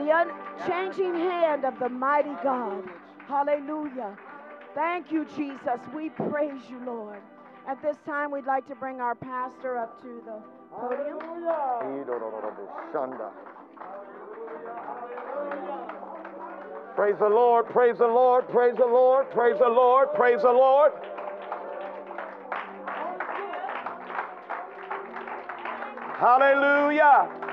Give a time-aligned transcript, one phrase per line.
[0.00, 2.84] the unchanging hand of the mighty God.
[3.28, 4.16] Hallelujah.
[4.74, 5.80] Thank you, Jesus.
[5.94, 7.18] We praise you, Lord.
[7.68, 10.42] At this time, we'd like to bring our pastor up to the
[10.74, 11.18] podium.
[16.96, 20.92] Praise the Lord, praise the Lord, praise the Lord, praise the Lord, praise the Lord.
[26.18, 27.49] Hallelujah.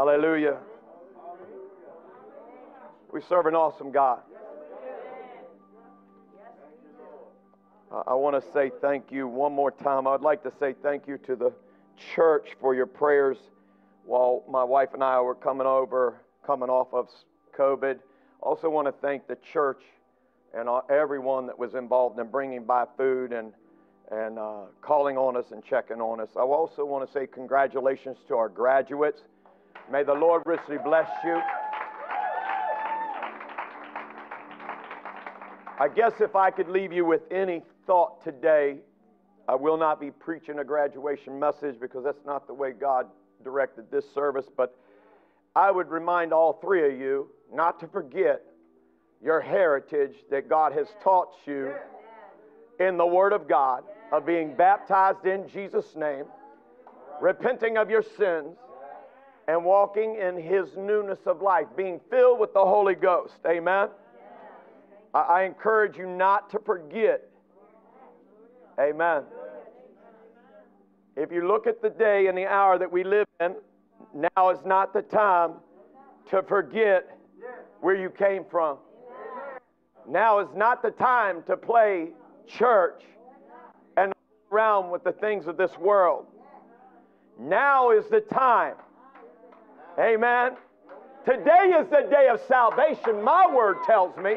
[0.00, 0.56] Hallelujah.
[3.12, 4.20] We serve an awesome God.
[8.06, 10.06] I want to say thank you one more time.
[10.06, 11.52] I'd like to say thank you to the
[12.14, 13.36] church for your prayers
[14.06, 16.14] while my wife and I were coming over,
[16.46, 17.08] coming off of
[17.54, 17.98] COVID.
[18.40, 19.82] Also, want to thank the church
[20.54, 23.52] and everyone that was involved in bringing by food and
[24.10, 26.30] and uh, calling on us and checking on us.
[26.36, 29.20] I also want to say congratulations to our graduates.
[29.90, 31.40] May the Lord richly bless you.
[35.80, 38.76] I guess if I could leave you with any thought today,
[39.48, 43.06] I will not be preaching a graduation message because that's not the way God
[43.42, 44.76] directed this service, but
[45.56, 48.42] I would remind all three of you not to forget
[49.20, 51.72] your heritage that God has taught you
[52.78, 56.26] in the Word of God of being baptized in Jesus' name,
[57.20, 58.56] repenting of your sins,
[59.48, 63.34] and walking in His newness of life, being filled with the Holy Ghost.
[63.46, 63.88] Amen.
[65.12, 67.28] I, encourage you not to forget.
[68.78, 69.24] Amen.
[71.16, 73.56] If you look at the day and the hour that we live in,
[74.14, 75.54] now is not the time
[76.30, 77.18] to forget
[77.80, 78.78] where you came from.
[80.08, 82.10] Now is not the time to play
[82.46, 83.02] church
[83.96, 84.12] and
[84.50, 86.26] around with the things of this world.
[87.38, 88.74] Now is the time.
[89.98, 90.52] Amen.
[91.24, 94.36] Today is the day of salvation, my word tells me.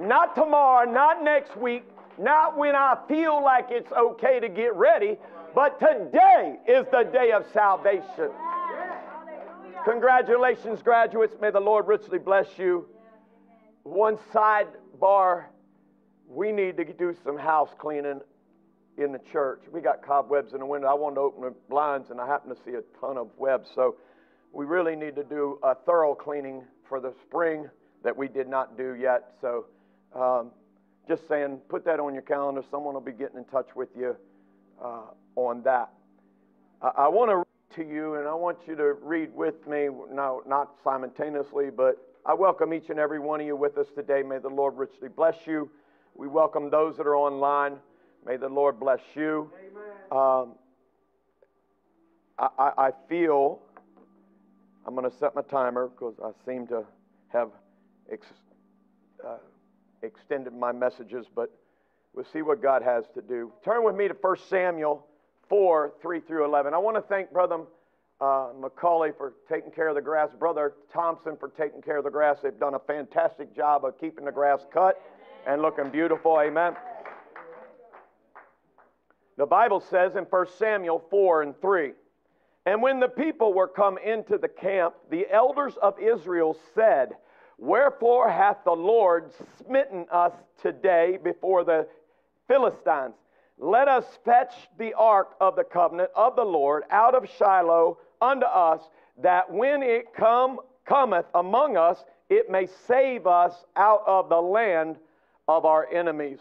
[0.00, 1.84] Not tomorrow, not next week,
[2.18, 5.16] not when I feel like it's okay to get ready,
[5.54, 8.30] but today is the day of salvation.
[9.84, 11.34] Congratulations, graduates.
[11.40, 12.88] May the Lord richly bless you.
[13.84, 15.44] One sidebar
[16.26, 18.20] we need to do some house cleaning
[18.96, 19.62] in the church.
[19.72, 20.88] We got cobwebs in the window.
[20.88, 23.70] I wanted to open the blinds, and I happen to see a ton of webs.
[23.74, 23.96] So
[24.52, 27.68] we really need to do a thorough cleaning for the spring
[28.02, 29.32] that we did not do yet.
[29.40, 29.66] So
[30.14, 30.50] um,
[31.06, 32.62] just saying, put that on your calendar.
[32.70, 34.16] Someone will be getting in touch with you
[34.82, 35.02] uh,
[35.36, 35.90] on that.
[36.80, 37.44] I, I want to read
[37.76, 42.34] to you, and I want you to read with me, no, not simultaneously, but I
[42.34, 44.22] welcome each and every one of you with us today.
[44.22, 45.70] May the Lord richly bless you.
[46.14, 47.76] We welcome those that are online.
[48.26, 49.50] May the Lord bless you.
[50.10, 50.54] Um,
[52.38, 53.60] I, I, feel
[54.88, 56.82] I'm going to set my timer because I seem to
[57.28, 57.50] have
[58.10, 58.26] ex,
[59.22, 59.36] uh,
[60.02, 61.50] extended my messages, but
[62.14, 63.52] we'll see what God has to do.
[63.62, 65.06] Turn with me to 1 Samuel
[65.50, 66.72] 4 3 through 11.
[66.72, 67.58] I want to thank Brother
[68.22, 72.10] uh, McCauley for taking care of the grass, Brother Thompson for taking care of the
[72.10, 72.38] grass.
[72.42, 74.98] They've done a fantastic job of keeping the grass cut
[75.46, 76.40] and looking beautiful.
[76.40, 76.74] Amen.
[79.36, 81.92] The Bible says in 1 Samuel 4 and 3
[82.68, 87.12] And when the people were come into the camp, the elders of Israel said,
[87.56, 91.88] Wherefore hath the Lord smitten us today before the
[92.46, 93.14] Philistines?
[93.56, 98.44] Let us fetch the ark of the covenant of the Lord out of Shiloh unto
[98.44, 98.82] us,
[99.22, 104.98] that when it come cometh among us, it may save us out of the land
[105.48, 106.40] of our enemies.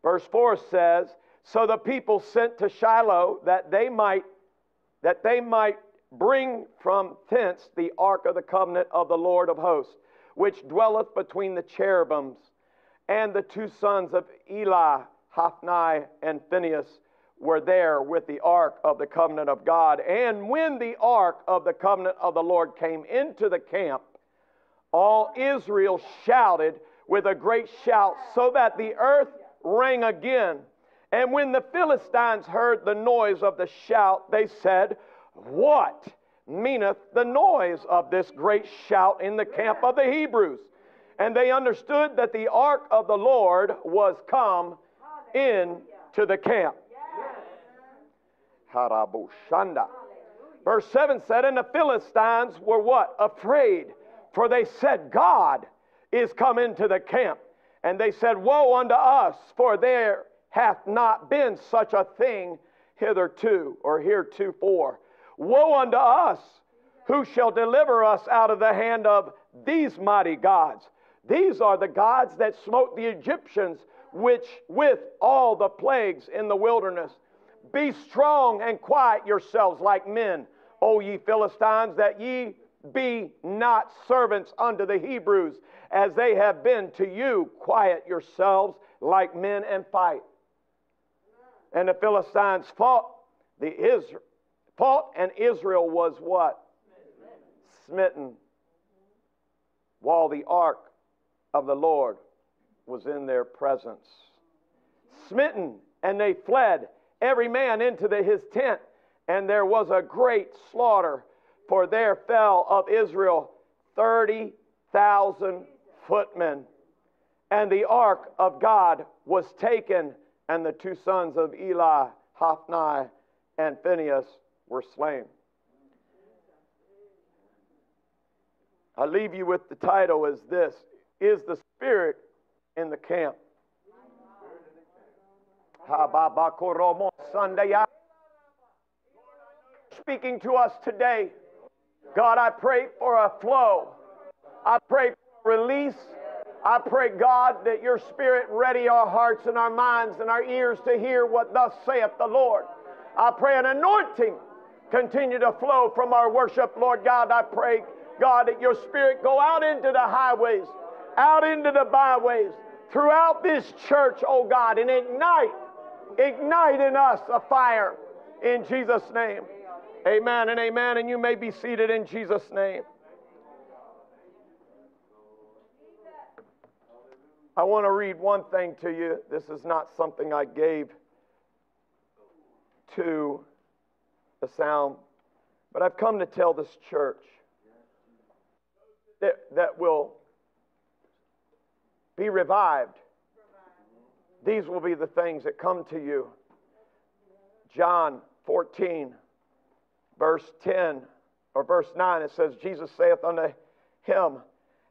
[0.00, 1.08] Verse 4 says,
[1.42, 4.22] So the people sent to Shiloh that they might
[5.02, 5.76] that they might
[6.12, 9.94] bring from thence the ark of the covenant of the Lord of hosts,
[10.34, 12.36] which dwelleth between the cherubims.
[13.08, 16.98] And the two sons of Eli, Hophni and Phinehas,
[17.40, 20.00] were there with the ark of the covenant of God.
[20.00, 24.02] And when the ark of the covenant of the Lord came into the camp,
[24.92, 29.28] all Israel shouted with a great shout, so that the earth
[29.64, 30.58] rang again.
[31.12, 34.96] And when the Philistines heard the noise of the shout, they said,
[35.32, 36.06] What
[36.46, 40.60] meaneth the noise of this great shout in the camp of the Hebrews?
[41.18, 44.76] And they understood that the ark of the Lord was come
[45.34, 45.78] in
[46.14, 46.76] to the camp.
[48.72, 49.86] Harabushanda.
[50.64, 53.16] Verse 7 said, And the Philistines were what?
[53.18, 53.86] Afraid.
[54.34, 55.66] For they said, God
[56.12, 57.38] is come into the camp.
[57.82, 62.58] And they said, Woe unto us, for there hath not been such a thing
[62.96, 65.00] hitherto or heretofore.
[65.36, 66.40] Woe unto us!
[67.06, 69.32] Who shall deliver us out of the hand of
[69.64, 70.84] these mighty gods?
[71.28, 73.80] These are the gods that smote the Egyptians,
[74.12, 77.12] which with all the plagues in the wilderness.
[77.72, 80.46] Be strong and quiet yourselves like men,
[80.80, 82.54] O ye Philistines, that ye
[82.92, 85.56] be not servants unto the Hebrews,
[85.90, 87.50] as they have been to you.
[87.58, 90.20] Quiet yourselves like men and fight.
[91.72, 93.06] And the Philistines fought
[93.60, 94.22] the Israel
[94.76, 96.60] fought, and Israel was what?
[97.86, 98.34] Smitten.
[100.00, 100.78] While the ark
[101.52, 102.16] of the Lord
[102.86, 104.06] was in their presence.
[105.28, 106.88] Smitten, and they fled,
[107.20, 108.80] every man into the, his tent,
[109.26, 111.24] and there was a great slaughter,
[111.68, 113.50] for there fell of Israel
[113.96, 115.66] 30,000
[116.06, 116.62] footmen.
[117.50, 120.14] And the ark of God was taken,
[120.48, 123.08] and the two sons of Eli, Hophni,
[123.58, 124.24] and Phinehas
[124.68, 125.24] were slain.
[128.96, 130.74] I leave you with the title as this
[131.20, 132.16] Is the Spirit
[132.76, 133.36] in the Camp?
[140.00, 141.28] Speaking to us today,
[142.16, 143.94] God, I pray for a flow.
[144.64, 145.10] I pray
[145.42, 145.94] for release.
[146.64, 150.78] I pray, God, that your Spirit ready our hearts and our minds and our ears
[150.86, 152.64] to hear what thus saith the Lord.
[153.16, 154.34] I pray an anointing
[154.90, 157.30] continue to flow from our worship, Lord God.
[157.30, 157.82] I pray,
[158.20, 160.66] God, that your Spirit go out into the highways,
[161.16, 162.52] out into the byways,
[162.90, 165.50] throughout this church, oh God, and ignite,
[166.18, 167.96] ignite in us a fire
[168.42, 169.42] in Jesus' name.
[170.06, 170.98] Amen and amen.
[170.98, 172.82] And you may be seated in Jesus' name.
[177.58, 179.18] I want to read one thing to you.
[179.28, 180.90] This is not something I gave
[182.94, 183.44] to
[184.40, 184.94] the sound,
[185.72, 187.20] but I've come to tell this church
[189.20, 190.12] that, that will
[192.16, 192.94] be revived.
[194.46, 196.28] These will be the things that come to you.
[197.74, 199.12] John 14,
[200.16, 201.00] verse 10
[201.56, 203.52] or verse 9, it says, Jesus saith unto
[204.02, 204.34] him,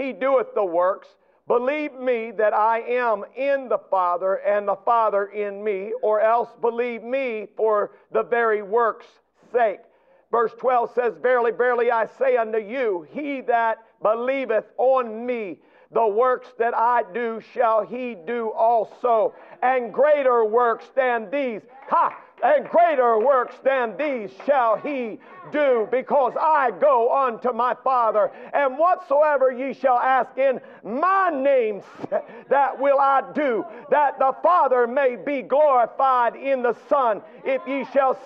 [0.00, 1.08] He doeth the works.
[1.46, 6.48] Believe me that I am in the Father and the Father in me, or else
[6.60, 9.06] believe me for the very works'
[9.52, 9.80] sake.
[10.30, 15.58] Verse 12 says, Verily, verily, I say unto you, he that believeth on me,
[15.90, 21.62] the works that I do shall he do also, and greater works than these.
[21.88, 22.16] Ha!
[22.42, 25.18] And greater works than these shall he
[25.52, 28.30] do, because I go unto my Father.
[28.52, 31.82] And whatsoever ye shall ask in my name,
[32.48, 37.22] that will I do, that the Father may be glorified in the Son.
[37.44, 38.18] If ye shall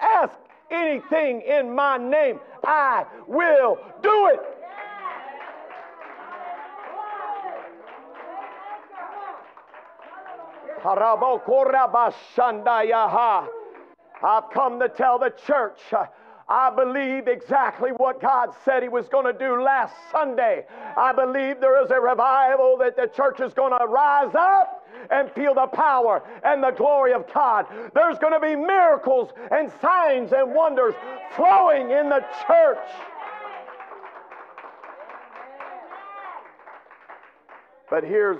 [0.00, 0.34] ask
[0.70, 4.40] anything in my name, I will do it.
[14.22, 15.78] I've come to tell the church.
[15.92, 16.06] Uh,
[16.48, 20.66] I believe exactly what God said He was going to do last Sunday.
[20.96, 25.30] I believe there is a revival that the church is going to rise up and
[25.30, 27.66] feel the power and the glory of God.
[27.94, 30.94] There's going to be miracles and signs and wonders
[31.36, 32.78] flowing in the church.
[37.88, 38.38] But here's,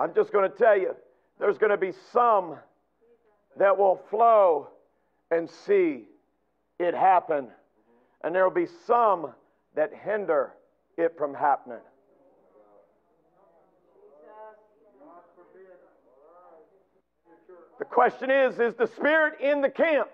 [0.00, 0.96] I'm just going to tell you,
[1.38, 2.56] there's going to be some
[3.56, 4.68] that will flow
[5.30, 6.04] and see
[6.78, 7.48] it happen.
[8.22, 9.32] And there will be some
[9.74, 10.52] that hinder
[10.96, 11.78] it from happening.
[17.78, 20.08] The question is Is the Spirit in the camp?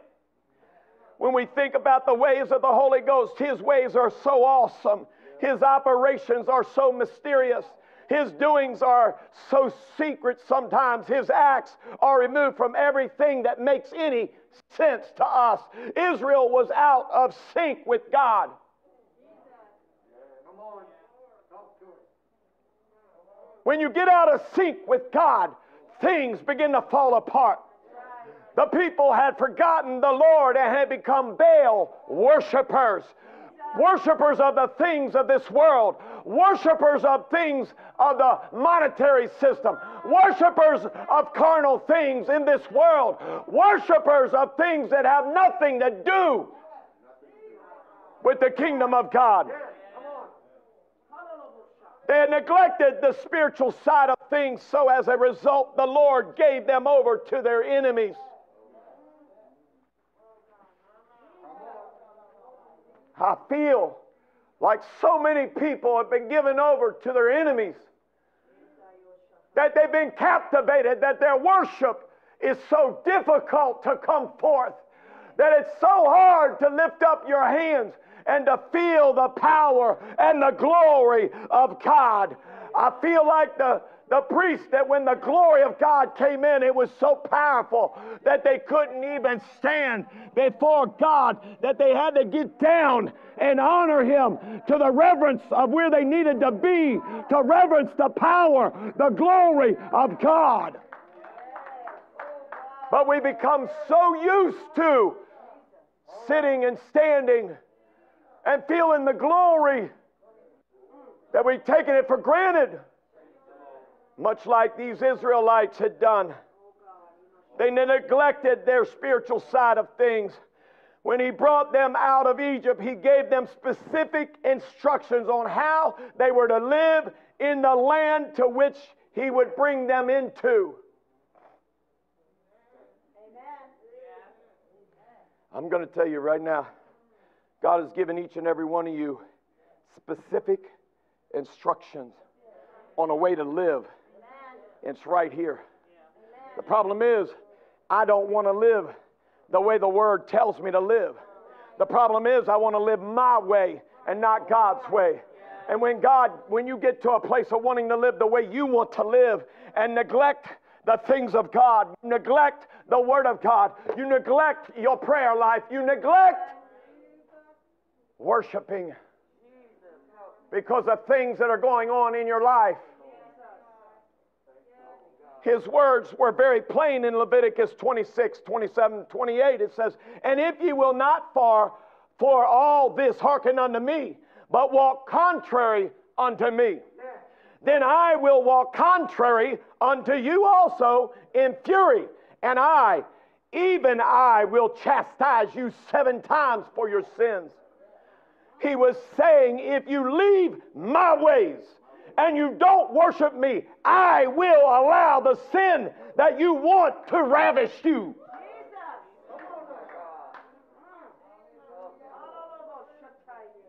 [1.19, 5.07] When we think about the ways of the Holy Ghost, His ways are so awesome,
[5.41, 7.65] His operations are so mysterious.
[8.09, 9.17] His doings are
[9.51, 11.09] so secret sometimes.
[11.09, 14.31] His acts are removed from everything that makes any
[14.77, 15.61] sense to us.
[15.97, 18.51] Israel was out of sync with God.
[23.65, 25.51] When you get out of sync with God,
[26.01, 27.59] things begin to fall apart.
[28.55, 33.05] The people had forgotten the Lord and had become Baal worshippers.
[33.79, 37.69] Worshippers of the things of this world, worshippers of things
[37.99, 40.81] of the monetary system, worshippers
[41.11, 43.17] of carnal things in this world,
[43.47, 46.49] worshippers of things that have nothing to do
[48.25, 49.51] with the kingdom of God.
[52.09, 56.67] They had neglected the spiritual side of things, so as a result, the Lord gave
[56.67, 58.15] them over to their enemies.
[63.21, 63.99] I feel
[64.61, 67.75] like so many people have been given over to their enemies,
[69.55, 74.75] that they've been captivated, that their worship is so difficult to come forth,
[75.39, 77.95] that it's so hard to lift up your hands
[78.27, 82.37] and to feel the power and the glory of God.
[82.75, 86.75] I feel like the the priests that when the glory of God came in, it
[86.75, 92.61] was so powerful that they couldn't even stand before God, that they had to get
[92.61, 97.91] down and honor Him to the reverence of where they needed to be, to reverence
[97.99, 100.79] the power, the glory of God.
[102.93, 105.17] But we become so used to
[106.29, 107.51] sitting and standing
[108.45, 109.91] and feeling the glory
[111.33, 112.79] that we've taken it for granted
[114.19, 116.35] much like these Israelites had done.
[117.59, 120.33] They neglected their spiritual side of things.
[121.03, 126.33] When he brought them out of Egypt, he gave them specific instructions on how they
[126.33, 128.77] were to live in the land to which
[129.13, 130.75] he would bring them into.
[135.55, 136.67] I'm going to tell you right now,
[137.63, 139.21] God has given each and every one of you
[139.97, 140.61] specific
[141.35, 142.13] instructions
[142.97, 143.85] on a way to live
[144.87, 145.61] it's right here.
[146.57, 147.29] The problem is,
[147.91, 148.95] I don't want to live
[149.51, 151.15] the way the Word tells me to live.
[151.79, 155.21] The problem is, I want to live my way and not God's way.
[155.69, 158.49] And when God, when you get to a place of wanting to live the way
[158.51, 159.45] you want to live
[159.77, 160.47] and neglect
[160.87, 165.85] the things of God, neglect the Word of God, you neglect your prayer life, you
[165.85, 166.53] neglect
[168.19, 168.95] worshiping
[170.53, 172.77] because of things that are going on in your life
[175.47, 179.61] his words were very plain in Leviticus 26, 27, 28.
[179.61, 181.73] It says, And if ye will not for,
[182.19, 184.19] for all this hearken unto me,
[184.51, 186.81] but walk contrary unto me,
[187.65, 192.07] then I will walk contrary unto you also in fury,
[192.43, 193.05] and I,
[193.53, 197.53] even I, will chastise you seven times for your sins.
[198.61, 201.63] He was saying, If you leave my ways,
[202.19, 207.73] and you don't worship me, I will allow the sin that you want to ravish
[207.85, 208.15] you.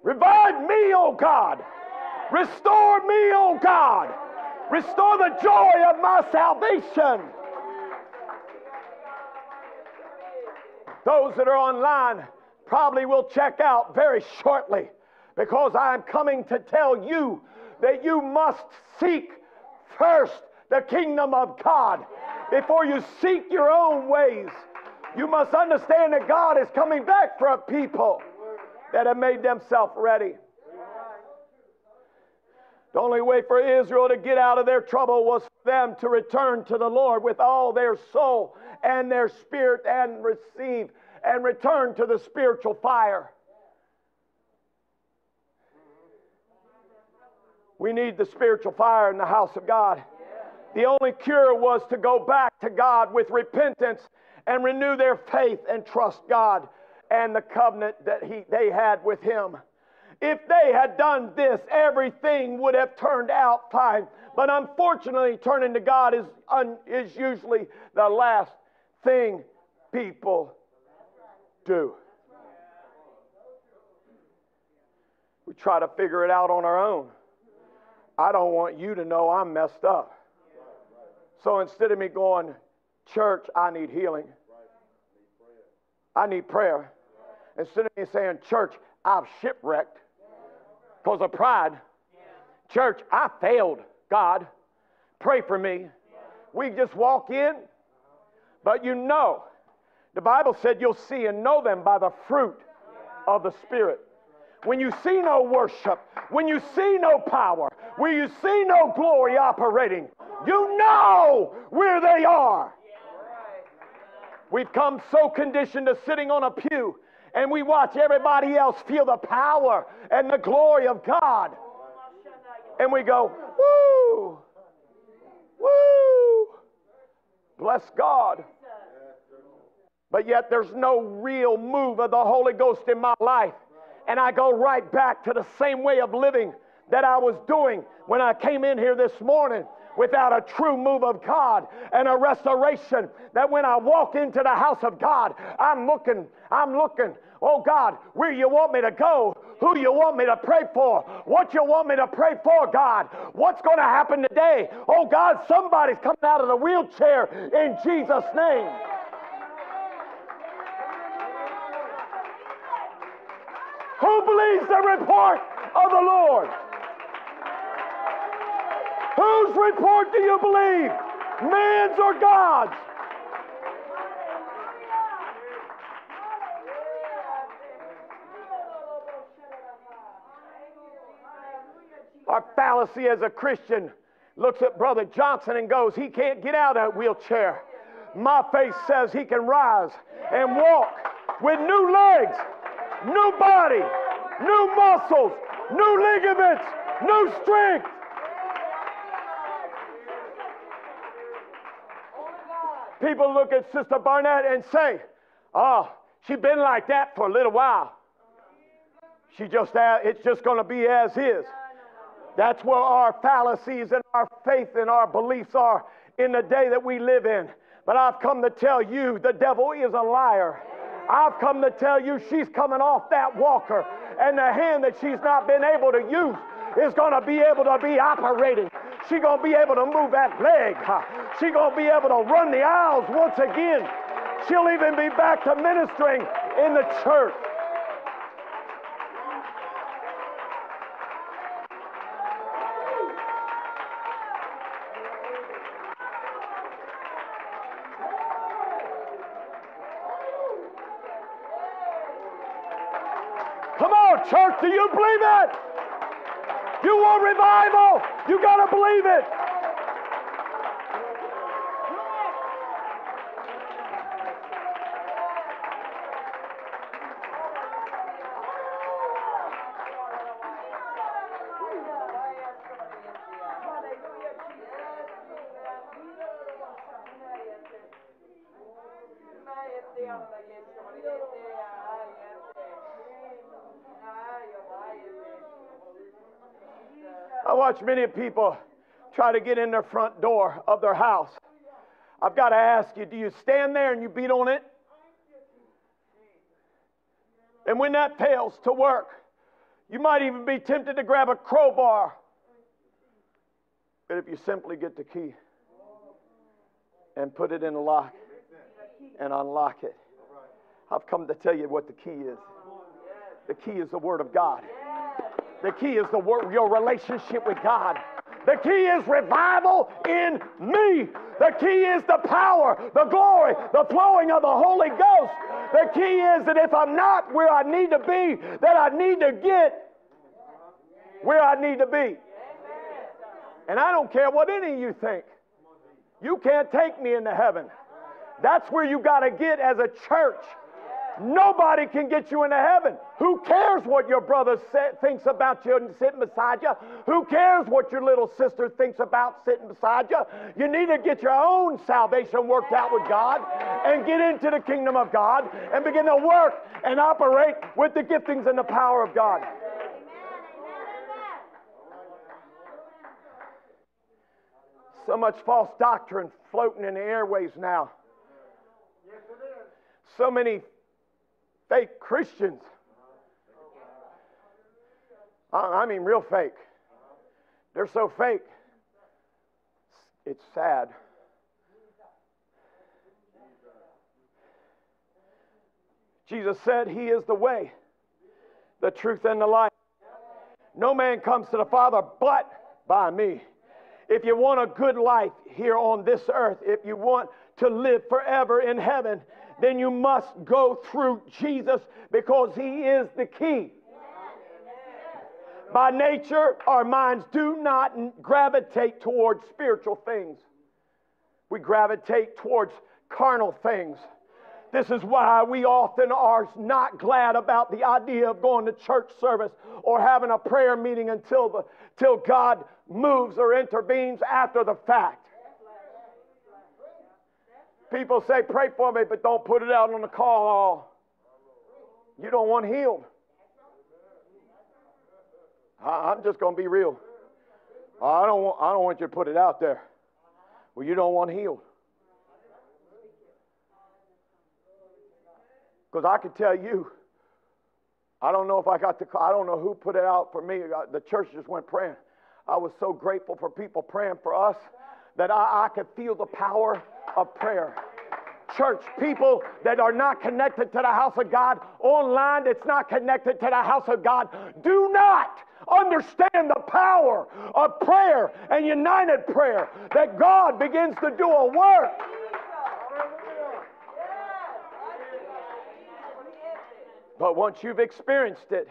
[0.03, 1.63] Revive me, O God.
[2.31, 4.09] Restore me, O God.
[4.71, 7.29] Restore the joy of my salvation.
[11.05, 12.25] Those that are online
[12.65, 14.89] probably will check out very shortly
[15.37, 17.41] because I'm coming to tell you
[17.81, 18.63] that you must
[18.99, 19.31] seek
[19.97, 20.33] first
[20.69, 22.05] the kingdom of God
[22.51, 24.49] before you seek your own ways.
[25.17, 28.21] You must understand that God is coming back for a people
[28.93, 30.33] that have made themselves ready.
[32.93, 36.09] The only way for Israel to get out of their trouble was for them to
[36.09, 40.89] return to the Lord with all their soul and their spirit and receive
[41.23, 43.31] and return to the spiritual fire.
[47.79, 50.03] We need the spiritual fire in the house of God.
[50.75, 54.01] The only cure was to go back to God with repentance
[54.45, 56.67] and renew their faith and trust God
[57.09, 59.57] and the covenant that he, they had with Him.
[60.21, 64.07] If they had done this, everything would have turned out fine.
[64.35, 68.51] But unfortunately, turning to God is, un, is usually the last
[69.03, 69.43] thing
[69.93, 70.55] people
[71.65, 71.93] do.
[75.45, 77.07] We try to figure it out on our own.
[78.17, 80.13] I don't want you to know I'm messed up.
[81.43, 82.53] So instead of me going,
[83.13, 84.25] church, I need healing,
[86.15, 86.91] I need prayer.
[87.59, 88.73] Instead of me saying, church,
[89.05, 89.97] I've shipwrecked
[91.03, 91.73] because of pride,
[92.73, 93.79] church, I failed.
[94.09, 94.47] God,
[95.19, 95.87] pray for me.
[96.53, 97.55] We just walk in,
[98.63, 99.43] but you know,
[100.15, 102.59] the Bible said you'll see and know them by the fruit
[103.27, 103.99] of the Spirit
[104.63, 105.99] when you see no worship,
[106.29, 110.07] when you see no power, when you see no glory operating,
[110.45, 112.73] you know where they are.
[114.51, 116.97] We've come so conditioned to sitting on a pew
[117.33, 121.51] and we watch everybody else feel the power and the glory of God.
[122.79, 124.39] And we go, woo,
[125.59, 126.47] woo,
[127.59, 128.43] bless God.
[130.09, 133.53] But yet there's no real move of the Holy Ghost in my life.
[134.07, 136.53] And I go right back to the same way of living
[136.91, 139.65] that I was doing when I came in here this morning
[139.97, 144.55] without a true move of God and a restoration that when I walk into the
[144.55, 149.35] house of God, I'm looking, I'm looking, oh God, where you want me to go,
[149.59, 153.07] who you want me to pray for, what you want me to pray for, God,
[153.33, 154.69] what's going to happen today.
[154.87, 158.69] Oh God, somebody's coming out of the wheelchair in Jesus' name.
[164.17, 165.39] Who believes the report
[165.75, 166.49] of the Lord?
[169.15, 170.91] Whose report do you believe?
[171.51, 172.73] Man's or God's?
[182.27, 183.91] Our fallacy as a Christian
[184.35, 187.61] looks at Brother Johnson and goes, He can't get out of that wheelchair.
[188.15, 189.91] My faith says he can rise
[190.31, 190.91] and walk
[191.39, 192.35] with new legs,
[193.05, 193.83] new body,
[194.41, 195.31] new muscles,
[195.71, 196.63] new ligaments,
[197.03, 197.87] new strength.
[203.01, 205.01] People look at Sister Barnett and say,
[205.53, 207.93] ah, oh, she's been like that for a little while.
[209.37, 211.45] She just, uh, it's just going to be as is.
[212.37, 215.85] That's where our fallacies and our faith and our beliefs are
[216.17, 217.47] in the day that we live in.
[217.85, 220.59] But I've come to tell you the devil is a liar.
[221.09, 223.85] I've come to tell you she's coming off that walker,
[224.19, 226.37] and the hand that she's not been able to use
[226.77, 228.69] is going to be able to be operating.
[229.09, 230.75] She's going to be able to move that leg.
[231.39, 233.87] She's going to be able to run the aisles once again.
[234.47, 236.21] She'll even be back to ministering
[236.59, 237.33] in the church.
[258.27, 259.46] You got to believe it.
[287.67, 288.57] Watch many people
[289.13, 291.31] try to get in their front door of their house.
[292.21, 294.63] I've got to ask you do you stand there and you beat on it?
[297.65, 299.07] And when that fails to work,
[299.89, 302.13] you might even be tempted to grab a crowbar.
[304.07, 305.33] But if you simply get the key
[307.17, 308.13] and put it in the lock
[309.19, 309.95] and unlock it,
[310.89, 312.37] I've come to tell you what the key is.
[313.49, 314.63] The key is the Word of God.
[315.63, 317.97] The key is the word, your relationship with God.
[318.45, 321.09] The key is revival in me.
[321.39, 325.33] The key is the power, the glory, the flowing of the Holy Ghost.
[325.73, 329.19] The key is that if I'm not where I need to be, that I need
[329.19, 329.87] to get
[331.23, 332.15] where I need to be.
[333.67, 335.25] And I don't care what any of you think.
[336.21, 337.65] You can't take me into heaven.
[338.41, 340.43] That's where you got to get as a church.
[341.21, 342.95] Nobody can get you into heaven.
[343.17, 346.73] Who cares what your brother say, thinks about you and sitting beside you?
[347.05, 350.19] Who cares what your little sister thinks about sitting beside you?
[350.57, 353.41] You need to get your own salvation worked out with God
[353.85, 356.53] and get into the kingdom of God and begin to work
[356.83, 359.41] and operate with the giftings and the power of God.
[365.07, 367.91] So much false doctrine floating in the airways now.
[370.17, 370.61] So many
[371.69, 372.61] fake Christians.
[375.53, 376.53] I mean, real fake.
[377.73, 378.41] They're so fake.
[380.25, 380.89] It's sad.
[386.27, 387.71] Jesus said, He is the way,
[388.81, 389.71] the truth, and the life.
[390.75, 392.51] No man comes to the Father but
[392.87, 393.41] by me.
[394.09, 398.03] If you want a good life here on this earth, if you want to live
[398.09, 399.21] forever in heaven,
[399.61, 403.71] then you must go through Jesus because He is the key.
[405.73, 410.39] By nature, our minds do not gravitate towards spiritual things.
[411.49, 412.73] We gravitate towards
[413.09, 413.97] carnal things.
[414.71, 419.09] This is why we often are not glad about the idea of going to church
[419.19, 419.51] service
[419.83, 421.65] or having a prayer meeting until, the,
[421.97, 425.25] till God moves or intervenes after the fact.
[427.93, 430.93] People say, Pray for me, but don't put it out on the call.
[432.21, 433.05] You don't want healed.
[435.83, 436.99] I'm just going to be real.
[438.01, 439.81] I don't, want, I don't want you to put it out there.
[440.75, 441.61] Well, you don't want healed.
[445.91, 446.91] Because I can tell you,
[448.21, 450.41] I don't know if I got the, I don't know who put it out for
[450.41, 450.61] me.
[450.63, 451.95] Uh, the church just went praying.
[452.47, 454.55] I was so grateful for people praying for us
[455.17, 456.81] that I, I could feel the power
[457.15, 457.73] of prayer.
[458.55, 463.39] Church, people that are not connected to the house of God, online that's not connected
[463.39, 464.29] to the house of God,
[464.63, 465.37] do not
[465.69, 471.91] understand the power of prayer and united prayer that God begins to do a work.
[477.19, 478.67] But once you've experienced it,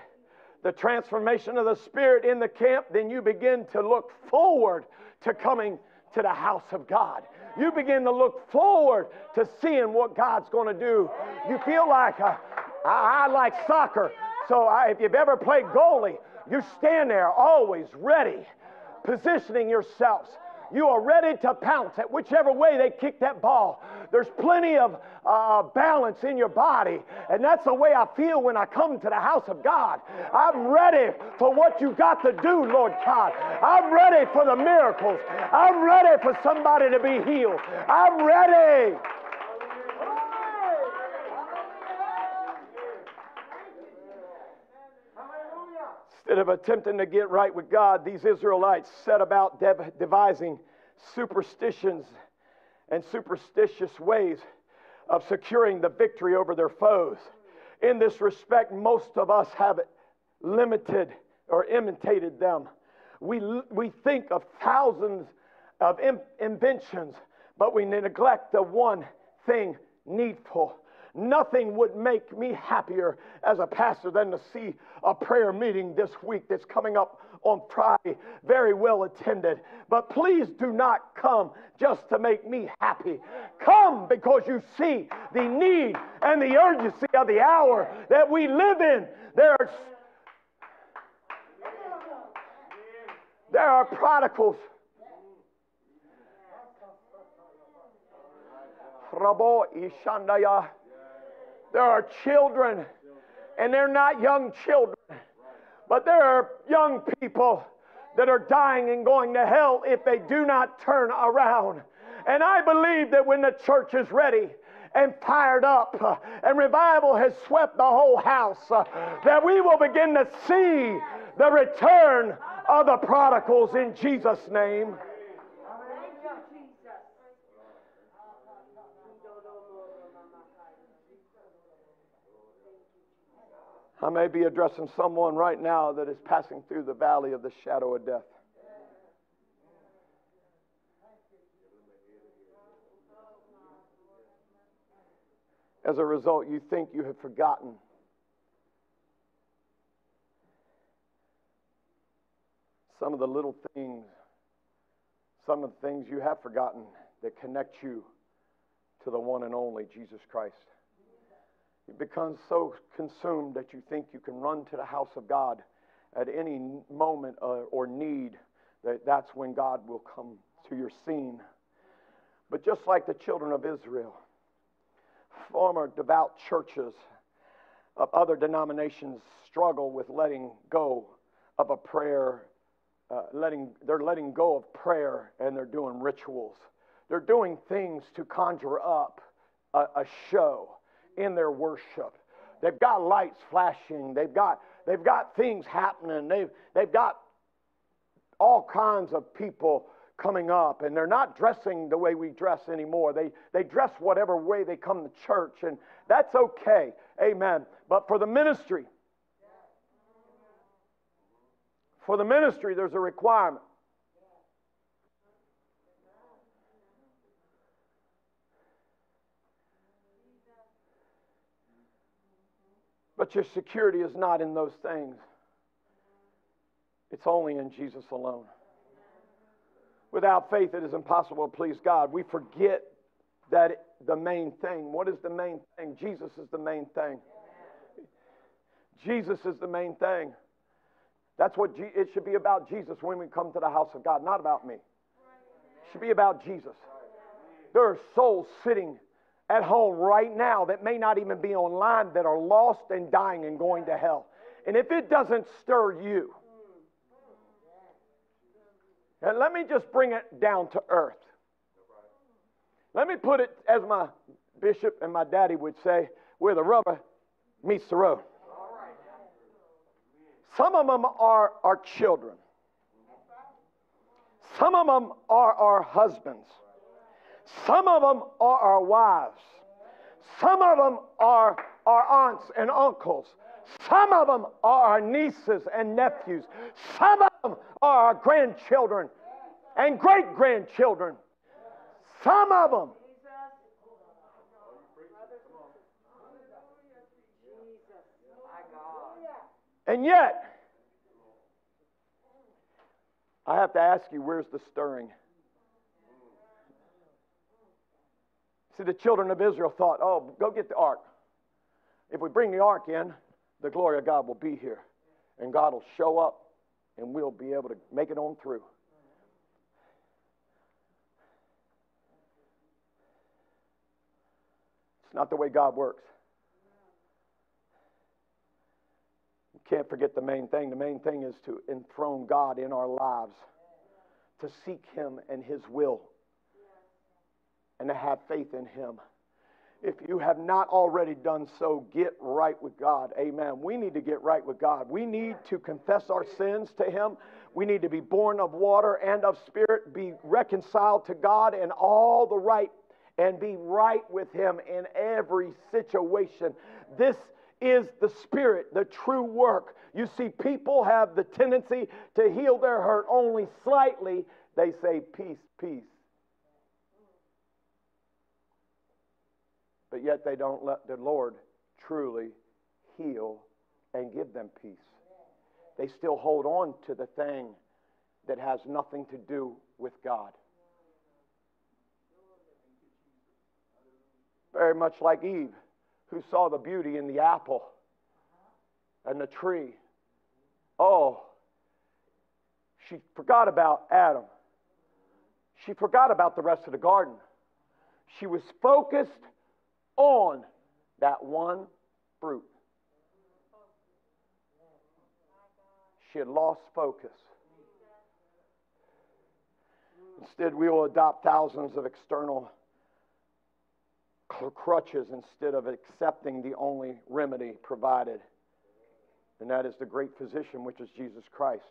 [0.63, 4.85] the transformation of the Spirit in the camp, then you begin to look forward
[5.23, 5.79] to coming
[6.17, 7.23] to the house of God.
[7.59, 11.09] You begin to look forward to seeing what God's going to do.
[11.49, 12.37] You feel like, uh,
[12.85, 14.11] I, I, like soccer,
[14.49, 16.17] so I, if you've ever played goalie,
[16.51, 18.39] you stand there always ready,
[19.05, 20.31] positioning yourselves.
[20.73, 23.83] You are ready to pounce at whichever way they kick that ball.
[24.11, 27.01] There's plenty of uh, balance in your body,
[27.31, 30.01] and that's the way I feel when I come to the house of God.
[30.33, 33.33] I'm ready for what you got to do, Lord God.
[33.63, 35.21] I'm ready for the miracles.
[35.53, 37.61] I'm ready for somebody to be healed.
[37.89, 38.97] I'm ready.
[46.29, 50.59] Instead of attempting to get right with God, these Israelites set about dev- devising
[51.15, 52.05] superstitions
[52.89, 54.39] and superstitious ways
[55.09, 57.19] of securing the victory over their foes.
[57.81, 59.79] In this respect, most of us have
[60.43, 61.13] limited
[61.47, 62.69] or imitated them.
[63.21, 65.29] We, we think of thousands
[65.81, 67.15] of in, inventions,
[67.57, 69.05] but we neglect the one
[69.47, 70.75] thing needful
[71.17, 76.11] Nothing would make me happier as a pastor than to see a prayer meeting this
[76.23, 79.61] week that's coming up on Friday, very well attended.
[79.89, 83.21] But please do not come just to make me happy.
[83.65, 88.81] Come because you see the need and the urgency of the hour that we live
[88.81, 89.07] in.
[89.37, 89.71] There's
[93.53, 94.57] there are prodigals.
[99.13, 100.69] Rabo Ishandaya.
[101.73, 102.87] There are children,
[103.59, 104.97] and they're not young children,
[105.89, 107.65] but there are young people
[108.17, 111.83] that are dying and going to hell if they do not turn around.
[112.27, 114.49] And I believe that when the church is ready,
[114.95, 115.95] and fired up,
[116.43, 118.59] and revival has swept the whole house,
[119.25, 120.99] that we will begin to see
[121.37, 122.35] the return
[122.69, 124.95] of the prodigals in Jesus' name.
[134.03, 137.51] I may be addressing someone right now that is passing through the valley of the
[137.65, 138.23] shadow of death.
[145.89, 147.75] As a result, you think you have forgotten.
[152.99, 154.05] Some of the little things,
[155.47, 156.83] some of the things you have forgotten
[157.23, 158.03] that connect you
[159.05, 160.55] to the one and only Jesus Christ.
[161.89, 165.63] You become so consumed that you think you can run to the house of God
[166.19, 166.59] at any
[166.93, 168.33] moment uh, or need
[168.85, 170.37] that that's when God will come
[170.69, 171.41] to your scene.
[172.51, 174.15] But just like the children of Israel,
[175.51, 176.95] former devout churches
[177.97, 181.07] of other denominations struggle with letting go
[181.59, 182.47] of a prayer,
[183.11, 186.57] uh, letting, they're letting go of prayer and they're doing rituals.
[187.09, 189.21] They're doing things to conjure up
[189.75, 190.76] a, a show
[191.17, 192.17] in their worship.
[192.63, 194.15] They've got lights flashing.
[194.15, 196.29] They've got, they've got things happening.
[196.29, 197.17] They've, they've got
[198.39, 203.13] all kinds of people coming up, and they're not dressing the way we dress anymore.
[203.13, 205.77] They, they dress whatever way they come to church, and
[206.09, 206.93] that's okay.
[207.23, 207.67] Amen.
[207.89, 208.87] But for the ministry,
[212.05, 213.63] for the ministry, there's a requirement.
[223.27, 225.17] But your security is not in those things,
[227.11, 228.45] it's only in Jesus alone.
[230.13, 232.13] Without faith, it is impossible to please God.
[232.13, 232.83] We forget
[233.51, 233.73] that
[234.07, 234.93] the main thing.
[234.93, 235.97] What is the main thing?
[235.99, 237.19] Jesus is the main thing.
[239.05, 240.33] Jesus is the main thing.
[241.37, 244.05] That's what G- it should be about Jesus when we come to the house of
[244.05, 244.75] God, not about me.
[244.75, 244.81] It
[245.91, 246.77] should be about Jesus.
[247.73, 249.01] There are souls sitting
[249.49, 253.45] at home right now that may not even be online that are lost and dying
[253.45, 254.27] and going to hell.
[254.67, 256.35] And if it doesn't stir you,
[259.23, 261.15] and let me just bring it down to earth.
[262.95, 264.09] Let me put it as my
[264.61, 267.01] bishop and my daddy would say, where the rubber
[267.63, 268.21] meets the road.
[270.57, 272.35] Some of them are our children.
[274.59, 276.47] Some of them are our husbands.
[277.67, 279.41] Some of them are our wives.
[280.41, 281.57] Some of them are
[281.87, 283.27] our aunts and uncles.
[283.89, 286.45] Some of them are our nieces and nephews.
[286.99, 289.09] Some of them are our grandchildren
[289.77, 291.17] and great grandchildren.
[292.23, 292.91] Some of them.
[299.89, 300.43] And yet,
[303.47, 305.11] I have to ask you, where's the stirring?
[308.77, 311.01] See, the children of Israel thought, oh, go get the ark.
[312.11, 313.13] If we bring the ark in,
[313.63, 314.81] the glory of God will be here.
[315.39, 316.43] And God will show up
[316.99, 318.63] and we'll be able to make it on through.
[325.07, 326.03] It's not the way God works.
[329.55, 330.71] You can't forget the main thing.
[330.71, 333.35] The main thing is to enthrone God in our lives,
[334.41, 336.03] to seek Him and His will,
[337.81, 339.01] and to have faith in Him.
[339.83, 343.13] If you have not already done so, get right with God.
[343.19, 343.61] Amen.
[343.61, 344.89] We need to get right with God.
[344.89, 347.17] We need to confess our sins to Him.
[347.55, 351.71] We need to be born of water and of spirit, be reconciled to God in
[351.71, 352.71] all the right,
[353.19, 356.55] and be right with Him in every situation.
[356.99, 357.17] This
[357.61, 359.77] is the Spirit, the true work.
[359.95, 364.25] You see, people have the tendency to heal their hurt only slightly.
[364.57, 365.85] They say, Peace, peace.
[369.97, 371.37] But yet they don't let the Lord
[371.87, 372.29] truly
[372.99, 373.39] heal
[373.95, 374.77] and give them peace.
[375.79, 377.55] They still hold on to the thing
[378.29, 380.33] that has nothing to do with God.
[384.53, 385.55] Very much like Eve,
[386.11, 387.63] who saw the beauty in the apple
[389.07, 389.77] and the tree.
[390.79, 391.23] Oh,
[392.91, 394.25] she forgot about Adam.
[395.65, 397.15] She forgot about the rest of the garden.
[398.21, 399.23] She was focused
[399.97, 400.45] on
[401.01, 401.67] that one
[402.21, 402.45] fruit.
[406.13, 407.11] She had lost focus.
[410.21, 412.51] Instead, we will adopt thousands of external
[414.55, 418.21] crutches instead of accepting the only remedy provided,
[419.41, 421.63] and that is the great physician, which is Jesus Christ.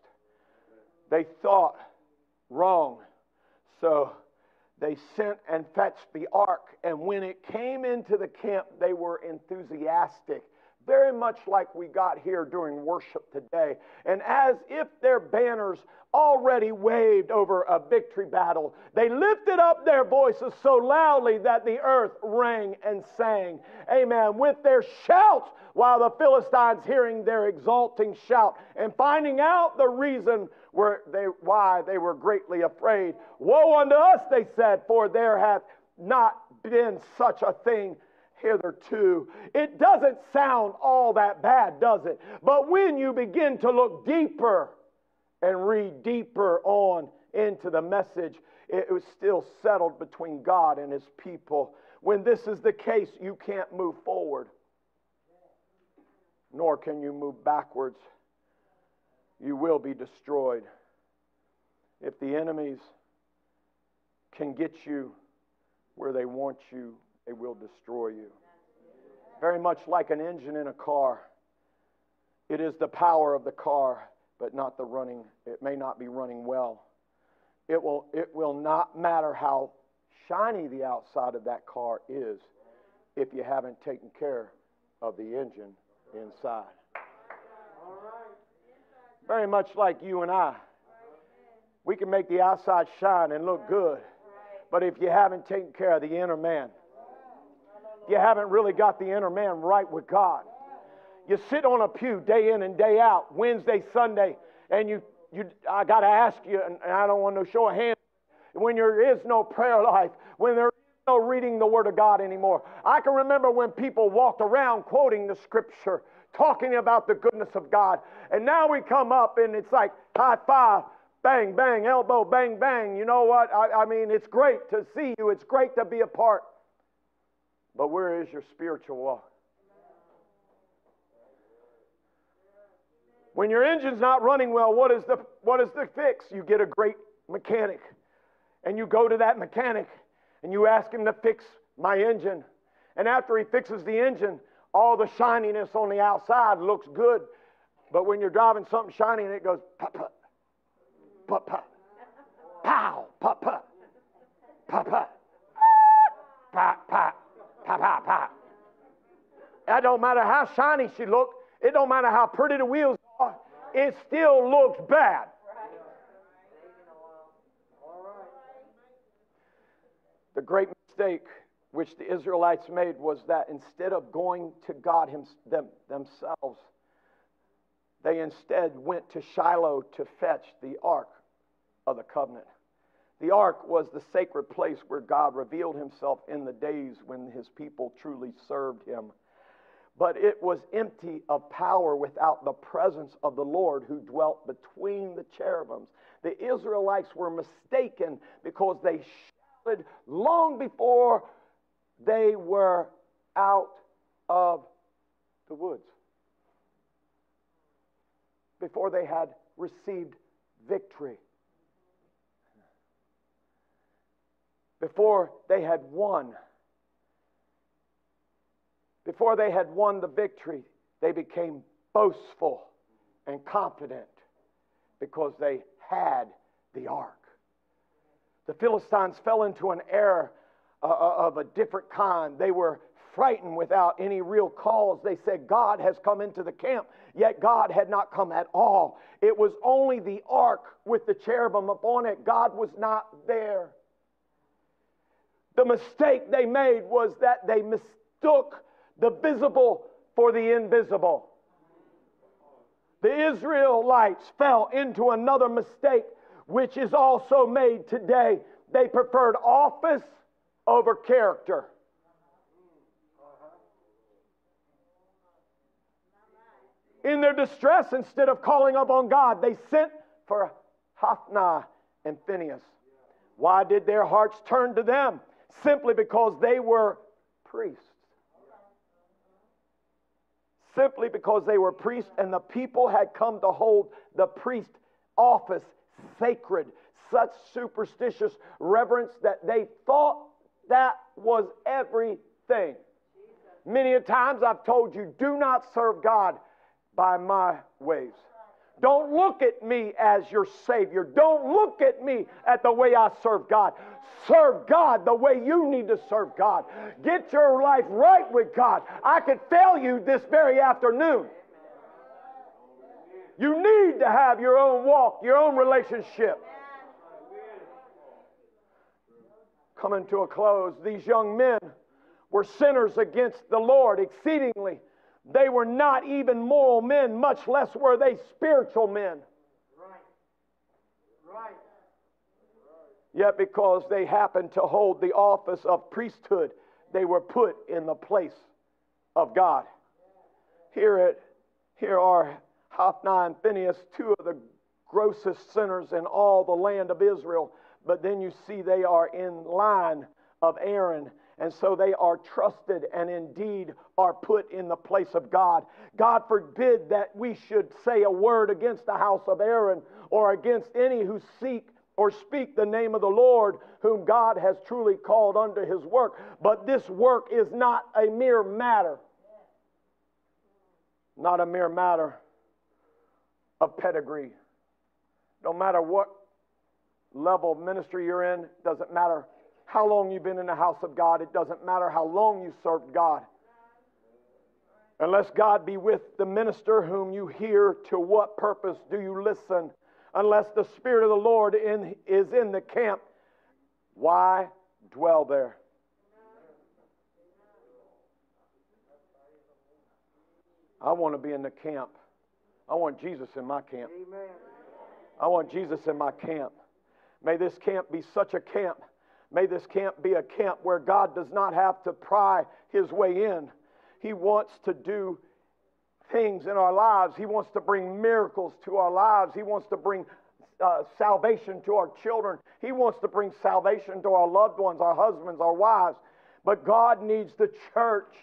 [1.10, 1.76] They thought
[2.50, 3.00] wrong,
[3.82, 4.14] so
[4.80, 9.22] they sent and fetched the ark, and when it came into the camp, they were
[9.28, 10.44] enthusiastic.
[10.88, 13.76] Very much like we got here during worship today.
[14.06, 15.80] And as if their banners
[16.14, 21.80] already waved over a victory battle, they lifted up their voices so loudly that the
[21.80, 23.60] earth rang and sang.
[23.92, 24.38] Amen.
[24.38, 30.48] With their shouts, while the Philistines, hearing their exulting shout and finding out the reason
[31.12, 33.16] they, why they were greatly afraid.
[33.40, 35.64] Woe unto us, they said, for there hath
[35.98, 37.98] not been such a thing
[38.42, 39.28] hitherto.
[39.54, 42.20] It doesn't sound all that bad, does it?
[42.44, 44.70] But when you begin to look deeper
[45.42, 48.36] and read deeper on into the message,
[48.70, 51.76] it was still settled between God and his people.
[52.02, 54.48] When this is the case, you can't move forward,
[56.54, 57.98] nor can you move backwards
[59.44, 60.64] you will be destroyed.
[62.02, 62.80] If the enemies
[64.36, 65.12] can get you
[65.96, 66.96] where they want you,
[67.26, 68.32] they will destroy you.
[69.42, 71.22] Very much like an engine in a car.
[72.50, 74.10] It is the power of the car,
[74.40, 75.24] but not the running.
[75.46, 76.84] It may not be running well.
[77.68, 79.72] It will, it will not matter how
[80.28, 82.40] shiny the outside of that car is
[83.16, 84.52] if you haven't taken care
[85.02, 85.74] of the engine
[86.14, 86.64] inside.
[89.28, 90.56] Very much like you and I.
[91.84, 94.00] We can make the outside shine and look good,
[94.72, 96.70] but if you haven't taken care of the inner man,
[98.10, 100.44] you haven't really got the inner man right with God.
[101.28, 104.38] You sit on a pew day in and day out, Wednesday, Sunday,
[104.70, 105.02] and you,
[105.34, 107.96] you I got to ask you, and I don't want to show a hand,
[108.54, 110.74] when there is no prayer life, when there is
[111.08, 112.64] no reading the Word of God anymore.
[112.86, 117.72] I can remember when people walked around quoting the Scripture, talking about the goodness of
[117.72, 118.00] God.
[118.32, 120.84] And now we come up and it's like high five,
[121.24, 122.98] bang, bang, elbow, bang, bang.
[122.98, 123.54] You know what?
[123.54, 126.44] I, I mean, it's great to see you, it's great to be a part.
[127.78, 129.32] But where is your spiritual walk?
[133.34, 136.26] When your engine's not running well, what is the, what is the fix?
[136.34, 136.96] You get a great
[137.30, 137.82] mechanic.
[138.64, 139.88] And you go to that mechanic
[140.42, 141.44] and you ask him to fix
[141.78, 142.46] my engine.
[142.96, 144.40] And after he fixes the engine,
[144.74, 147.22] all the shininess on the outside looks good.
[147.92, 150.14] But when you're driving something shiny and it goes pop, pop,
[151.28, 151.68] pop, pop,
[152.64, 153.68] pow, pop, pop,
[154.70, 155.20] pop, pop,
[156.54, 157.25] pop, pop,
[157.66, 158.32] pop, pop, pop.
[159.68, 161.30] That don't matter how shiny she look.
[161.62, 163.36] It don't matter how pretty the wheels are.
[163.74, 165.26] It still looks bad.
[170.36, 171.24] The great mistake
[171.72, 176.60] which the Israelites made was that instead of going to God him, them, themselves,
[178.04, 181.08] they instead went to Shiloh to fetch the Ark
[181.88, 182.46] of the Covenant.
[183.22, 187.48] The Ark was the sacred place where God revealed himself in the days when his
[187.50, 189.12] people truly served him.
[189.98, 195.16] But it was empty of power without the presence of the Lord who dwelt between
[195.16, 195.88] the cherubims.
[196.22, 199.02] The Israelites were mistaken because they
[199.66, 201.24] shouted long before
[202.06, 202.90] they were
[203.38, 203.70] out
[204.28, 204.66] of
[205.48, 205.88] the woods,
[208.60, 210.16] before they had received
[210.68, 211.16] victory,
[214.86, 216.32] before they had won.
[219.04, 220.62] Before they had won the victory,
[221.02, 222.68] they became boastful
[223.26, 224.06] and confident
[225.00, 226.26] because they had
[226.76, 227.18] the ark.
[228.46, 230.32] The Philistines fell into an error
[230.84, 232.38] uh, uh, of a different kind.
[232.38, 232.80] They were
[233.16, 235.00] frightened without any real cause.
[235.04, 239.00] They said God has come into the camp, yet God had not come at all.
[239.24, 242.24] It was only the ark with the cherubim upon it.
[242.24, 243.72] God was not there.
[245.56, 248.64] The mistake they made was that they mistook
[249.00, 251.30] the visible for the invisible.
[253.02, 256.06] The Israelites fell into another mistake,
[256.48, 258.40] which is also made today.
[258.74, 260.04] They preferred office
[260.68, 261.66] over character.
[267.04, 269.92] In their distress, instead of calling upon God, they sent
[270.28, 270.52] for
[270.96, 271.64] Hophni
[272.04, 272.62] and Phinehas.
[273.38, 275.20] Why did their hearts turn to them?
[275.64, 277.00] Simply because they were
[277.44, 277.96] priests
[280.76, 284.72] simply because they were priests and the people had come to hold the priest
[285.18, 285.64] office
[286.20, 286.68] sacred.
[287.10, 290.28] Such superstitious reverence that they thought
[290.70, 292.76] that was everything.
[293.66, 296.36] Many a times I've told you, do not serve God
[296.96, 298.14] by my ways.
[298.82, 301.04] Don't look at me as your Savior.
[301.04, 303.74] Don't look at me at the way I serve God.
[304.28, 306.66] Serve God the way you need to serve God.
[307.04, 308.82] Get your life right with God.
[309.04, 311.28] I could fail you this very afternoon.
[313.38, 316.40] You need to have your own walk, your own relationship.
[319.80, 321.60] Coming to a close, these young men
[322.32, 324.80] were sinners against the Lord exceedingly.
[325.34, 329.18] They were not even moral men, much less were they spiritual men.
[329.78, 330.02] Right.
[331.34, 331.56] Right.
[333.14, 336.52] Yet, because they happened to hold the office of priesthood,
[336.94, 338.36] they were put in the place
[339.16, 339.64] of God.
[340.74, 341.22] Here, it,
[341.78, 342.38] here are
[342.70, 344.38] Hophni and Phinehas, two of the
[344.86, 347.54] grossest sinners in all the land of Israel.
[347.86, 350.06] But then you see they are in line
[350.42, 355.30] of Aaron and so they are trusted and indeed are put in the place of
[355.30, 355.64] God.
[355.98, 360.70] God forbid that we should say a word against the house of Aaron or against
[360.76, 361.68] any who seek
[361.98, 366.22] or speak the name of the Lord, whom God has truly called unto his work.
[366.42, 368.98] But this work is not a mere matter,
[371.18, 372.16] not a mere matter
[373.60, 374.32] of pedigree.
[375.44, 376.08] No matter what
[377.14, 379.26] level of ministry you're in, doesn't matter
[379.76, 381.22] how long you've been in the house of God.
[381.22, 383.24] It doesn't matter how long you served God.
[385.02, 389.70] Unless God be with the minister whom you hear, to what purpose do you listen?
[390.14, 393.02] Unless the Spirit of the Lord in, is in the camp,
[393.96, 394.48] why
[394.94, 395.58] dwell there?
[400.82, 401.90] I want to be in the camp.
[402.70, 403.92] I want Jesus in my camp.
[405.20, 406.54] I want Jesus in my camp.
[407.22, 408.78] May this camp be such a camp
[409.36, 413.26] May this camp be a camp where God does not have to pry his way
[413.26, 413.50] in.
[414.02, 415.20] He wants to do
[416.10, 417.16] things in our lives.
[417.18, 419.34] He wants to bring miracles to our lives.
[419.36, 420.06] He wants to bring
[420.64, 422.40] uh, salvation to our children.
[422.62, 425.98] He wants to bring salvation to our loved ones, our husbands, our wives.
[426.46, 428.14] But God needs the church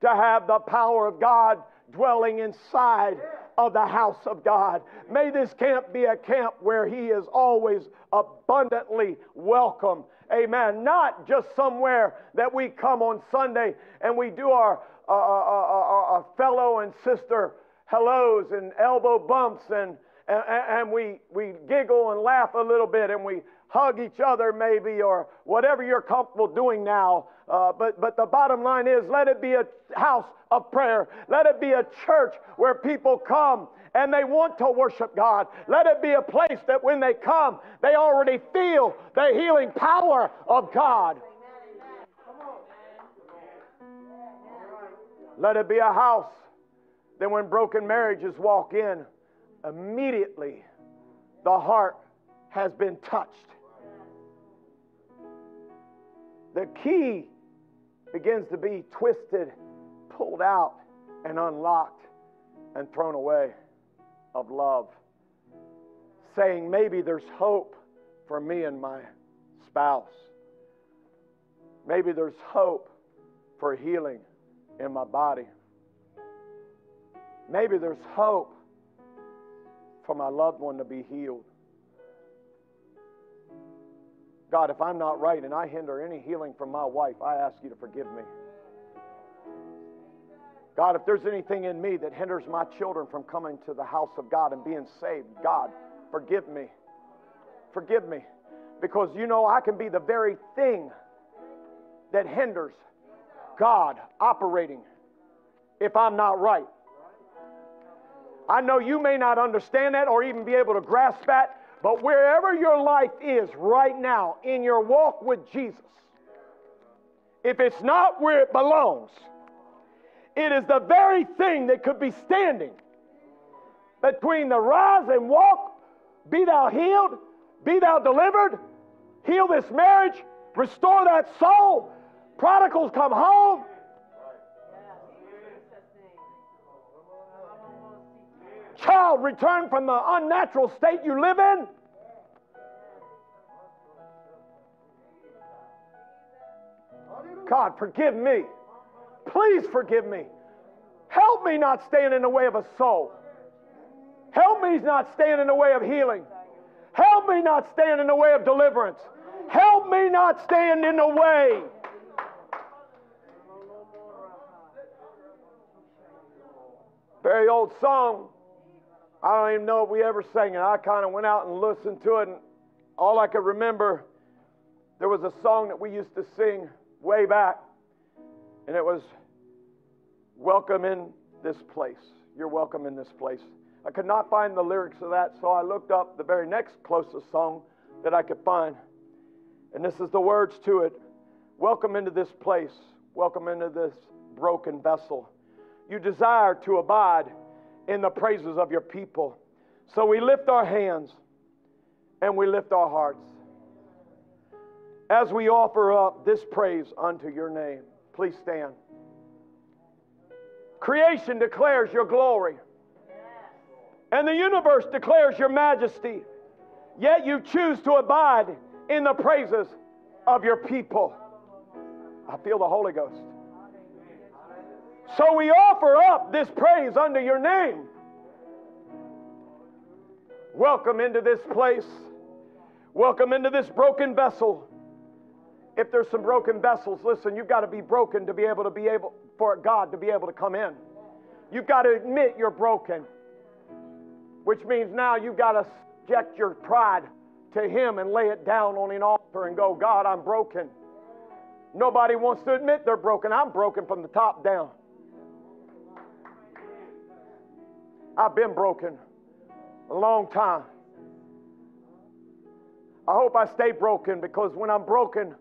[0.00, 1.58] to have the power of God
[1.92, 3.18] dwelling inside
[3.58, 4.80] of the house of God.
[5.10, 10.04] May this camp be a camp where He is always abundantly welcome.
[10.32, 10.84] Amen.
[10.84, 16.18] Not just somewhere that we come on Sunday and we do our, uh, uh, uh,
[16.18, 17.52] uh fellow and sister
[17.86, 19.96] hellos and elbow bumps and,
[20.28, 24.52] and, and we, we giggle and laugh a little bit and we hug each other
[24.52, 27.26] maybe or whatever you're comfortable doing now.
[27.48, 31.08] Uh, but, but the bottom line is let it be a house of prayer.
[31.28, 35.46] Let it be a church where people come and they want to worship God.
[35.68, 40.30] Let it be a place that when they come, they already feel the healing power
[40.48, 41.20] of God.
[45.38, 46.32] Let it be a house
[47.18, 49.04] that when broken marriages walk in,
[49.68, 50.64] immediately
[51.44, 51.96] the heart
[52.50, 53.54] has been touched
[56.54, 57.24] the key
[58.12, 59.52] begins to be twisted,
[60.08, 60.74] pulled out,
[61.24, 62.06] and unlocked
[62.76, 63.50] and thrown away
[64.34, 64.88] of love.
[66.36, 67.76] Saying, maybe there's hope
[68.26, 69.00] for me and my
[69.66, 70.10] spouse.
[71.86, 72.90] Maybe there's hope
[73.60, 74.20] for healing
[74.80, 75.46] in my body.
[77.50, 78.54] Maybe there's hope
[80.06, 81.44] for my loved one to be healed.
[84.50, 87.56] God, if I'm not right and I hinder any healing from my wife, I ask
[87.62, 88.22] you to forgive me.
[90.76, 94.10] God, if there's anything in me that hinders my children from coming to the house
[94.18, 95.70] of God and being saved, God,
[96.10, 96.64] forgive me.
[97.72, 98.24] Forgive me.
[98.80, 100.90] Because you know I can be the very thing
[102.12, 102.74] that hinders
[103.58, 104.80] God operating
[105.80, 106.66] if I'm not right.
[108.48, 112.02] I know you may not understand that or even be able to grasp that, but
[112.02, 115.80] wherever your life is right now in your walk with Jesus,
[117.42, 119.10] if it's not where it belongs,
[120.36, 122.72] it is the very thing that could be standing
[124.02, 125.78] between the rise and walk,
[126.30, 127.18] be thou healed,
[127.64, 128.58] be thou delivered,
[129.24, 130.22] heal this marriage,
[130.56, 131.90] restore that soul,
[132.36, 133.64] prodigals come home.
[138.76, 141.66] Child, return from the unnatural state you live in.
[147.48, 148.42] God, forgive me.
[149.34, 150.22] Please forgive me.
[151.08, 153.12] Help me not stand in the way of a soul.
[154.30, 156.22] Help me not stand in the way of healing.
[156.92, 159.00] Help me not stand in the way of deliverance.
[159.48, 161.60] Help me not stand in the way.
[167.24, 168.28] Very old song.
[169.20, 170.60] I don't even know if we ever sang it.
[170.60, 172.36] I kind of went out and listened to it, and
[172.96, 174.04] all I could remember,
[175.00, 176.68] there was a song that we used to sing
[177.00, 177.58] way back,
[178.68, 179.02] and it was
[180.36, 181.10] Welcome in
[181.42, 182.12] this place.
[182.36, 183.40] You're welcome in this place.
[183.86, 186.82] I could not find the lyrics of that, so I looked up the very next
[186.82, 187.62] closest song
[188.02, 188.74] that I could find.
[189.74, 190.92] And this is the words to it
[191.56, 192.72] Welcome into this place.
[193.14, 193.94] Welcome into this
[194.34, 195.30] broken vessel.
[195.88, 197.26] You desire to abide
[197.86, 199.38] in the praises of your people.
[199.94, 201.10] So we lift our hands
[202.22, 203.24] and we lift our hearts
[205.10, 207.82] as we offer up this praise unto your name.
[208.12, 208.72] Please stand.
[210.80, 212.56] Creation declares your glory,
[214.12, 216.22] and the universe declares your majesty.
[216.98, 218.54] Yet you choose to abide
[218.88, 219.66] in the praises
[220.26, 221.14] of your people.
[222.28, 223.20] I feel the Holy Ghost.
[225.16, 227.86] So we offer up this praise under your name.
[230.54, 231.86] Welcome into this place.
[232.94, 234.68] Welcome into this broken vessel.
[235.76, 238.70] If there's some broken vessels, listen, you've got to be broken to be able to
[238.70, 240.72] be able for God to be able to come in.
[241.52, 243.04] You've got to admit you're broken,
[244.44, 245.66] which means now you've got to
[246.06, 247.02] subject your pride
[247.54, 250.68] to Him and lay it down on an altar and go, God, I'm broken.
[251.74, 253.32] Nobody wants to admit they're broken.
[253.32, 254.68] I'm broken from the top down.
[258.16, 258.96] I've been broken
[259.90, 260.62] a long time.
[263.08, 265.34] I hope I stay broken because when I'm broken,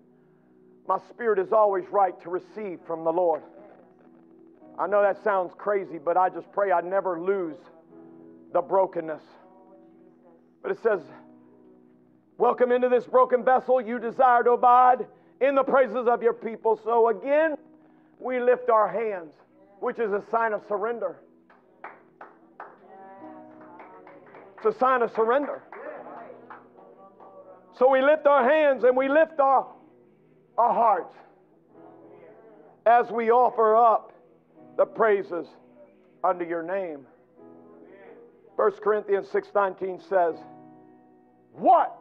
[0.88, 3.42] my spirit is always right to receive from the Lord.
[4.78, 7.58] I know that sounds crazy, but I just pray I never lose
[8.54, 9.24] the brokenness.
[10.62, 11.02] But it says,
[12.38, 13.80] Welcome into this broken vessel.
[13.80, 15.06] You desire to abide
[15.40, 16.80] in the praises of your people.
[16.84, 17.56] So again,
[18.20, 19.32] we lift our hands,
[19.80, 21.18] which is a sign of surrender.
[24.58, 25.62] It's a sign of surrender.
[27.78, 29.68] So we lift our hands and we lift our,
[30.58, 31.16] our hearts
[32.86, 34.14] as we offer up
[34.78, 35.48] the praises
[36.24, 37.06] under your name.
[38.56, 40.36] 1 Corinthians 6:19 says,
[41.54, 41.96] "What?"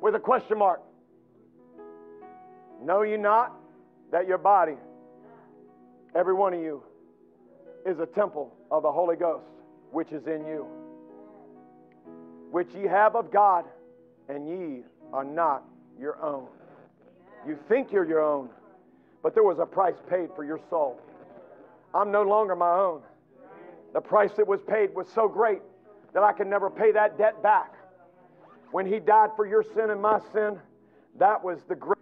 [0.00, 0.80] with a question mark.
[2.80, 3.52] Know ye not
[4.10, 4.76] that your body,
[6.14, 6.82] every one of you,
[7.84, 9.46] is a temple of the Holy Ghost,
[9.90, 10.66] which is in you,
[12.50, 13.64] which ye have of God,
[14.28, 15.64] and ye are not
[15.98, 16.48] your own.
[17.46, 18.48] You think you're your own,
[19.22, 21.00] but there was a price paid for your soul.
[21.94, 23.02] I'm no longer my own.
[23.94, 25.60] The price that was paid was so great
[26.12, 27.72] that I can never pay that debt back.
[28.72, 30.58] When He died for your sin and my sin,
[31.18, 31.96] that was the great.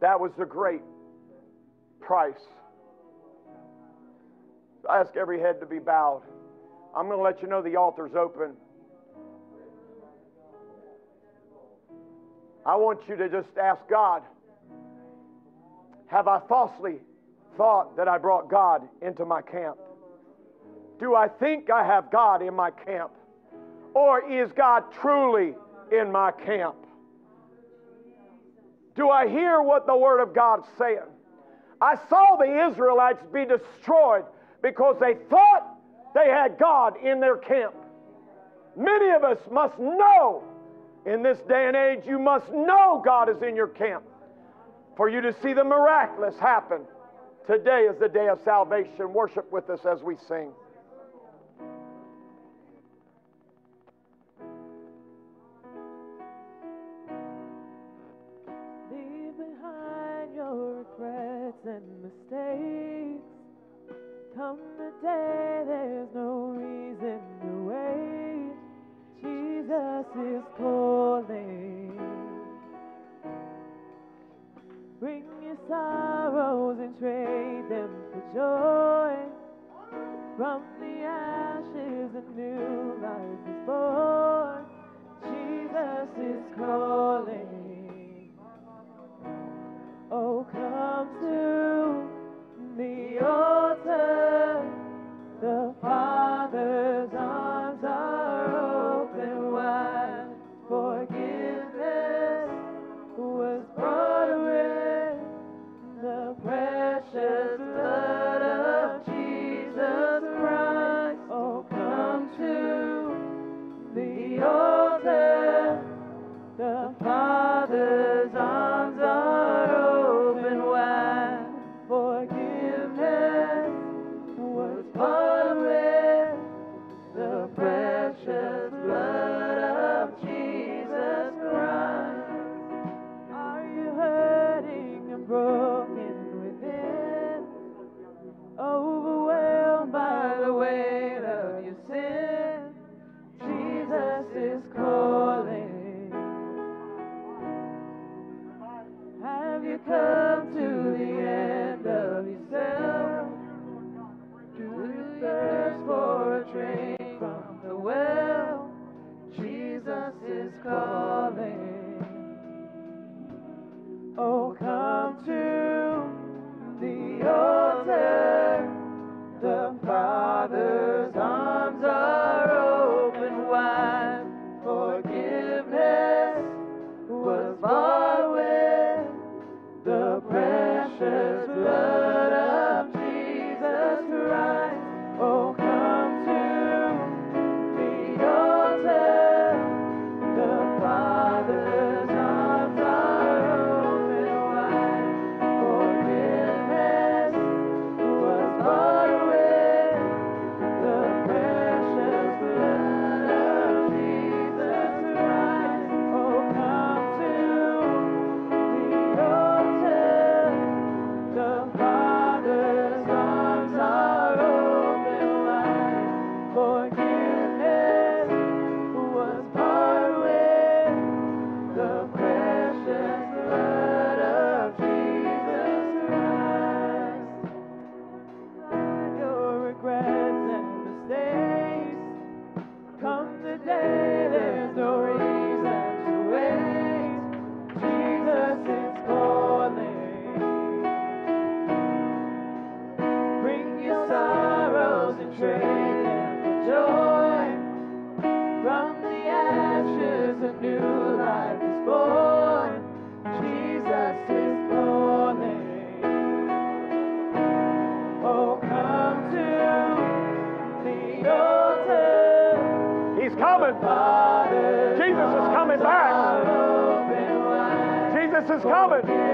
[0.00, 0.82] That was the great
[2.00, 2.34] price.
[4.88, 6.22] I ask every head to be bowed.
[6.94, 8.56] I'm going to let you know the altar's open.
[12.66, 14.22] I want you to just ask God
[16.08, 16.96] Have I falsely
[17.56, 19.78] thought that I brought God into my camp?
[20.98, 23.12] Do I think I have God in my camp?
[23.94, 25.54] Or is God truly
[25.92, 26.74] in my camp?
[28.96, 30.98] Do I hear what the Word of God's saying?
[31.80, 34.24] I saw the Israelites be destroyed
[34.62, 35.78] because they thought
[36.14, 37.74] they had God in their camp.
[38.76, 40.42] Many of us must know
[41.06, 44.04] in this day and age, you must know God is in your camp
[44.96, 46.80] for you to see the miraculous happen.
[47.46, 49.12] Today is the day of salvation.
[49.12, 50.52] Worship with us as we sing.
[61.68, 63.26] And mistakes.
[64.36, 67.35] Come the day there's no reason.
[70.14, 71.92] Jesus is calling.
[75.00, 79.16] Bring your sorrows and trade them for joy.
[80.36, 84.64] From the ashes, a new life is born.
[85.24, 88.30] Jesus is calling.
[90.10, 92.08] Oh, come to
[92.76, 93.46] the altar.
[93.48, 93.55] Oh.
[160.46, 161.15] Is calling.
[269.04, 269.25] Is